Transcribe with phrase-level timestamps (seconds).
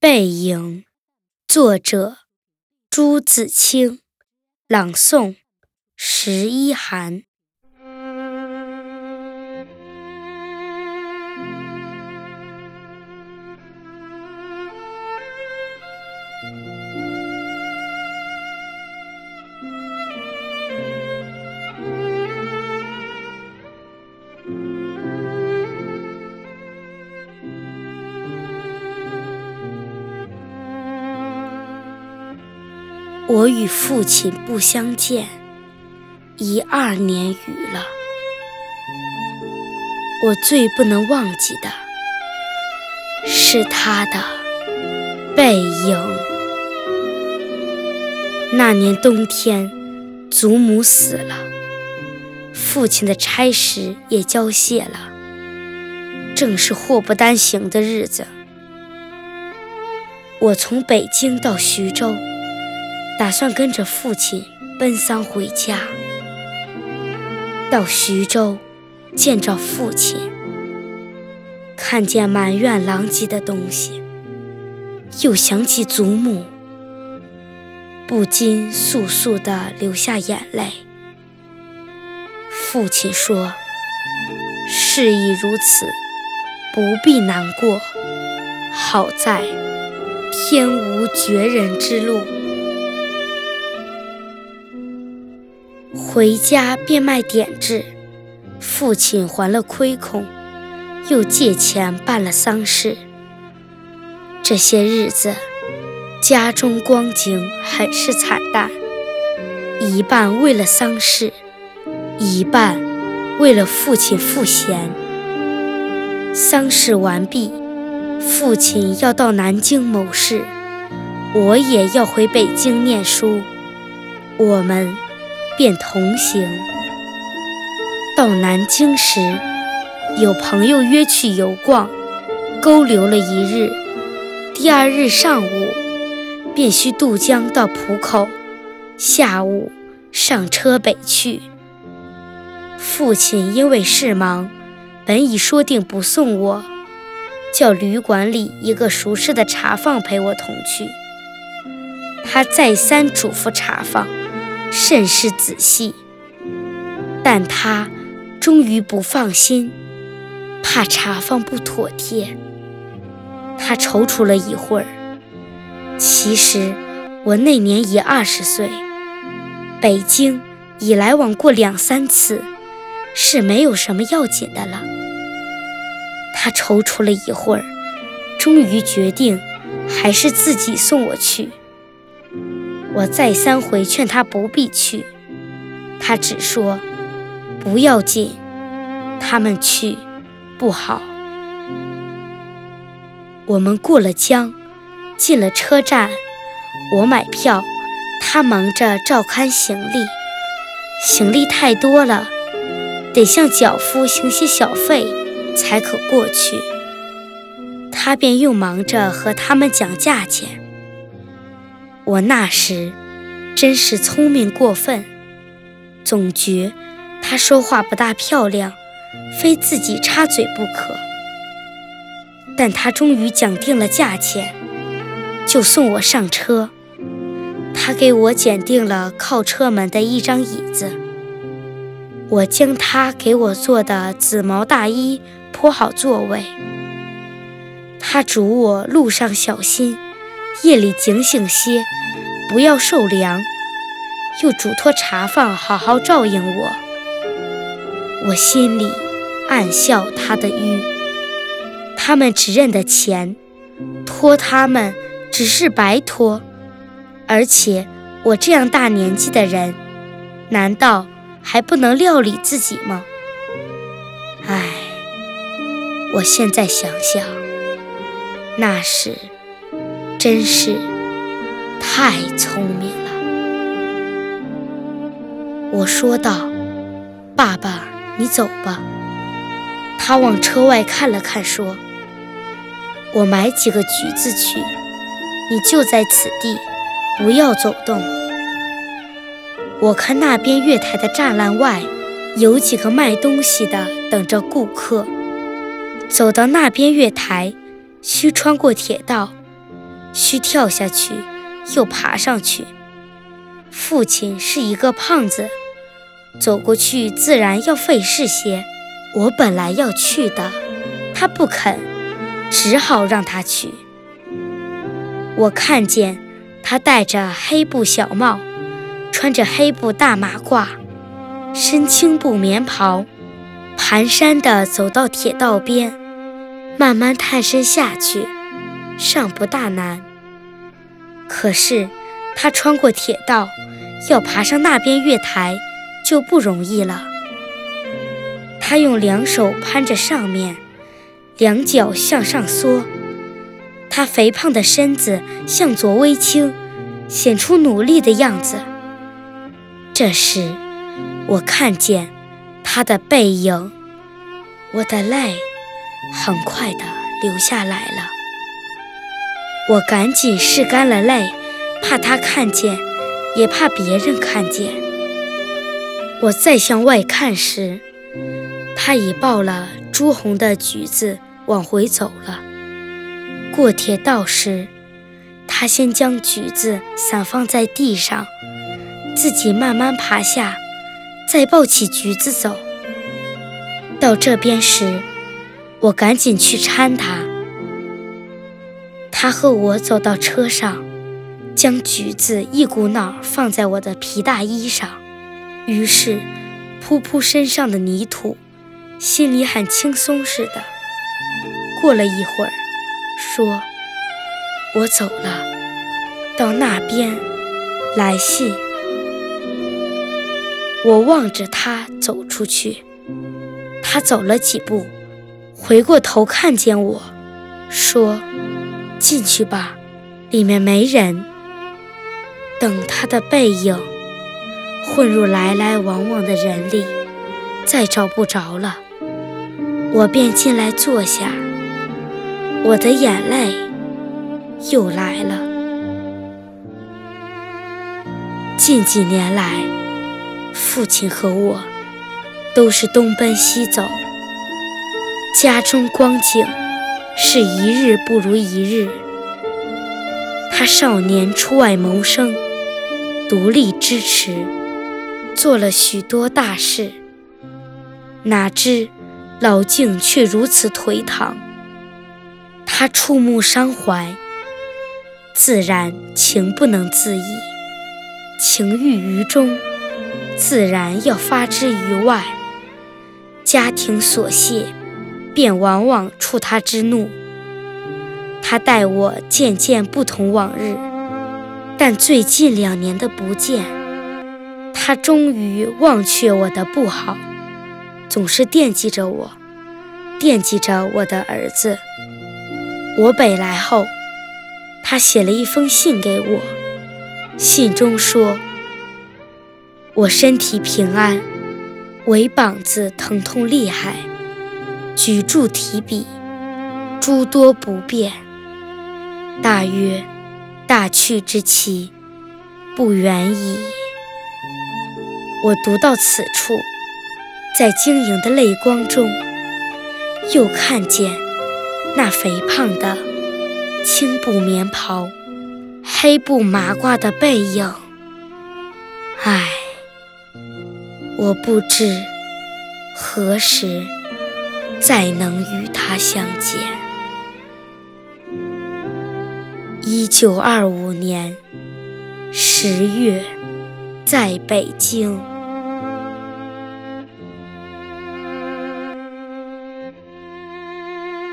[0.00, 0.84] 背影，
[1.48, 2.18] 作者
[2.88, 4.00] 朱自清，
[4.68, 5.38] 朗诵
[5.96, 7.24] 十一寒。
[33.28, 35.26] 我与父亲不相见，
[36.38, 37.84] 已二年余了。
[40.24, 41.70] 我最不能忘记的
[43.26, 44.24] 是他的
[45.36, 46.18] 背影。
[48.54, 49.70] 那年冬天，
[50.30, 51.36] 祖母死了，
[52.54, 55.12] 父亲的差事也交卸了，
[56.34, 58.26] 正是祸不单行的日子。
[60.40, 62.16] 我从北京到徐州。
[63.18, 64.44] 打算跟着父亲
[64.78, 65.80] 奔丧回家，
[67.68, 68.56] 到徐州
[69.16, 70.30] 见着父亲，
[71.76, 74.00] 看见满院狼藉的东西，
[75.22, 76.44] 又想起祖母，
[78.06, 80.66] 不禁簌簌地流下眼泪。
[82.52, 83.52] 父亲说
[84.70, 85.86] ：“事已如此，
[86.72, 87.80] 不必难过。
[88.72, 89.42] 好在
[90.30, 92.22] 天无绝人之路。”
[96.10, 97.84] 回家变卖点质，
[98.58, 100.24] 父亲还了亏空，
[101.10, 102.96] 又借钱办了丧事。
[104.42, 105.34] 这些日子，
[106.22, 108.70] 家中光景很是惨淡，
[109.82, 111.30] 一半为了丧事，
[112.18, 112.80] 一半
[113.38, 114.90] 为了父亲赋闲。
[116.32, 117.52] 丧事完毕，
[118.18, 120.40] 父亲要到南京谋事，
[121.34, 123.42] 我也要回北京念书，
[124.38, 124.96] 我们。
[125.58, 126.48] 便同行。
[128.16, 129.20] 到南京时，
[130.16, 131.90] 有朋友约去游逛，
[132.62, 133.68] 勾留了一日。
[134.54, 135.66] 第二日上午，
[136.54, 138.28] 便需渡江到浦口，
[138.96, 139.72] 下午
[140.12, 141.40] 上车北去。
[142.78, 144.48] 父亲因为事忙，
[145.04, 146.64] 本已说定不送我，
[147.52, 150.88] 叫旅馆里一个熟识的茶房陪我同去。
[152.24, 154.06] 他再三嘱咐茶房。
[154.70, 155.94] 甚是仔细，
[157.24, 157.88] 但他
[158.40, 159.70] 终于不放心，
[160.62, 162.36] 怕茶放不妥帖。
[163.58, 164.86] 他踌躇了一会儿。
[165.98, 166.72] 其实
[167.24, 168.70] 我那年已二十岁，
[169.80, 170.40] 北京
[170.78, 172.42] 已来往过两三次，
[173.14, 174.82] 是没有什么要紧的了。
[176.34, 177.64] 他踌躇了一会儿，
[178.38, 179.40] 终于决定
[179.88, 181.48] 还是自己送我去。
[182.94, 185.04] 我再三回劝他不必去，
[186.00, 186.78] 他只说
[187.60, 188.36] 不要紧，
[189.20, 189.96] 他们去
[190.58, 191.02] 不好。
[193.46, 194.52] 我们过了江，
[195.16, 196.10] 进了车站，
[196.96, 197.62] 我买票，
[198.20, 200.04] 他忙着照看行李，
[201.06, 202.28] 行李太多了，
[203.14, 205.06] 得向脚夫行些小费
[205.56, 206.58] 才可过去。
[207.92, 210.60] 他便又忙着和他们讲价钱。
[212.08, 212.90] 我那时
[213.54, 215.04] 真是聪明过分，
[216.04, 216.72] 总觉
[217.20, 218.72] 他说话不大漂亮，
[219.38, 220.96] 非自己插嘴不可。
[222.56, 224.54] 但他终于讲定了价钱，
[225.46, 226.70] 就送我上车。
[227.74, 230.90] 他给我拣定了靠车门的一张椅子，
[232.30, 235.20] 我将他给我做的紫毛大衣
[235.52, 236.42] 铺好座位。
[238.00, 239.98] 他嘱我路上小心。
[240.62, 241.82] 夜里警醒些，
[242.50, 243.40] 不要受凉。
[244.42, 246.72] 又嘱托茶房好好照应我。
[248.28, 248.92] 我心里
[249.48, 250.82] 暗笑他的愚。
[251.96, 253.34] 他们只认得钱，
[254.06, 254.94] 托他们
[255.32, 256.40] 只是白托。
[257.26, 257.86] 而且
[258.22, 259.74] 我这样大年纪的人，
[260.50, 261.06] 难道
[261.42, 263.04] 还不能料理自己吗？
[264.46, 264.64] 唉，
[266.14, 267.24] 我现在想想，
[268.56, 269.16] 那时。
[270.18, 270.76] 真是
[271.80, 273.10] 太聪明了，
[275.70, 276.48] 我说道
[277.36, 277.84] ：“爸爸，
[278.18, 278.80] 你走吧。”
[279.96, 281.76] 他往车外看了看，说
[283.14, 286.58] ：“我买几个橘子去，你就在此地，
[287.18, 288.02] 不要走动。
[289.80, 291.80] 我看那边月台的栅栏外
[292.36, 295.06] 有几个卖东西的，等着顾客。
[296.08, 297.54] 走到那边月台，
[298.02, 299.30] 需穿过铁道。”
[300.18, 301.12] 需跳下去，
[301.76, 302.64] 又爬上去。
[303.70, 305.48] 父亲是一个胖子，
[306.40, 308.64] 走过去自然要费事些。
[309.14, 310.50] 我本来要去的，
[311.14, 311.78] 他不肯，
[312.50, 313.72] 只好让他去。
[315.36, 316.18] 我看见
[316.64, 318.40] 他戴着黑布小帽，
[319.12, 320.66] 穿着黑布大马褂，
[321.54, 323.06] 身青布棉袍，
[323.78, 325.96] 蹒跚地走到铁道边，
[326.76, 328.26] 慢慢探身下去，
[328.98, 330.07] 尚不大难。
[331.28, 331.88] 可是
[332.34, 333.48] 他穿过铁道，
[334.10, 335.56] 要爬上那边月台，
[336.04, 337.04] 就不容易了。
[338.60, 340.56] 他用两手攀着上面，
[341.36, 342.84] 两脚向上缩。
[343.90, 346.54] 他肥胖的身子向左微倾，
[347.08, 348.58] 显出努力的样子。
[349.92, 350.54] 这时，
[351.26, 352.10] 我看见
[352.62, 353.72] 他的背影，
[354.72, 355.36] 我的泪
[356.14, 356.84] 很快地
[357.22, 358.17] 流下来了。
[359.70, 361.28] 我赶紧拭干了泪，
[361.82, 362.78] 怕他看见，
[363.36, 364.72] 也怕别人看见。
[366.22, 367.78] 我再向外看时，
[368.74, 372.40] 他已抱了朱红的橘子往回走了。
[373.54, 374.68] 过铁道时，
[375.46, 378.26] 他先将橘子散放在地上，
[379.14, 380.56] 自己慢慢爬下，
[381.30, 382.56] 再抱起橘子走。
[384.00, 385.02] 到这边时，
[385.80, 387.27] 我赶紧去搀他。
[389.20, 390.84] 他和我走到车上，
[391.56, 394.88] 将橘子一股脑放在我的皮大衣上，
[395.66, 396.20] 于是
[396.80, 398.36] 扑扑身上的泥土。
[399.00, 400.62] 心里很轻松似的。
[401.82, 402.52] 过了一会儿，
[403.18, 403.60] 说
[404.78, 405.44] ：“我走了，
[406.38, 407.18] 到那边
[407.96, 408.54] 来信。”
[410.86, 412.84] 我望着他走出去，
[413.82, 414.86] 他走了几步，
[415.56, 417.02] 回过头看见我，
[417.68, 418.20] 说
[418.98, 419.76] ：“进去吧，
[420.30, 421.24] 里面没人。”
[422.60, 423.78] 等他的背影
[424.84, 426.84] 混入来来往往的人里，
[427.64, 428.78] 再找不着了。
[429.92, 431.30] 我便进来坐下，
[432.64, 433.54] 我的眼泪
[434.72, 435.38] 又来了。
[438.56, 439.62] 近几年来，
[440.52, 441.62] 父亲和我
[442.56, 443.86] 都是东奔西走，
[445.40, 446.44] 家中光景
[447.20, 448.88] 是一日不如一日。
[450.52, 452.34] 他少年出外谋生，
[453.28, 454.36] 独立支持，
[455.34, 456.92] 做了许多大事，
[458.22, 458.88] 哪知。
[459.40, 461.36] 老境却如此颓唐，
[462.66, 464.16] 他触目伤怀，
[465.32, 467.22] 自然情不能自已，
[468.40, 469.56] 情郁于中，
[470.36, 472.24] 自然要发之于外。
[473.44, 474.74] 家庭琐屑，
[475.34, 477.10] 便往往触他之怒。
[478.42, 480.74] 他待我渐渐不同往日，
[481.76, 483.64] 但最近两年的不见，
[484.72, 487.16] 他终于忘却我的不好。
[488.08, 489.32] 总是惦记着我，
[490.18, 491.78] 惦记着我的儿子。
[493.00, 493.84] 我北来后，
[494.82, 496.40] 他写了一封信给我，
[497.36, 498.38] 信中说
[499.92, 501.20] ：“我身体平安，
[502.06, 503.96] 唯膀子疼痛厉害，
[504.98, 506.04] 举箸提笔
[507.00, 508.12] 诸多不便。
[509.40, 510.02] 大约
[510.66, 511.92] 大去之期
[512.76, 513.58] 不远矣。”
[515.44, 516.52] 我读到此处。
[517.56, 519.08] 在晶莹的泪光中，
[520.32, 521.12] 又看见
[521.96, 522.98] 那肥胖的
[523.84, 525.08] 青布棉袍、
[525.84, 527.72] 黑布麻褂的背影。
[529.22, 529.48] 唉，
[531.16, 532.00] 我不知
[532.96, 533.84] 何时
[534.80, 536.60] 再能与他相见。
[539.82, 541.36] 一九二五年
[542.32, 543.24] 十月，
[544.04, 545.20] 在北京。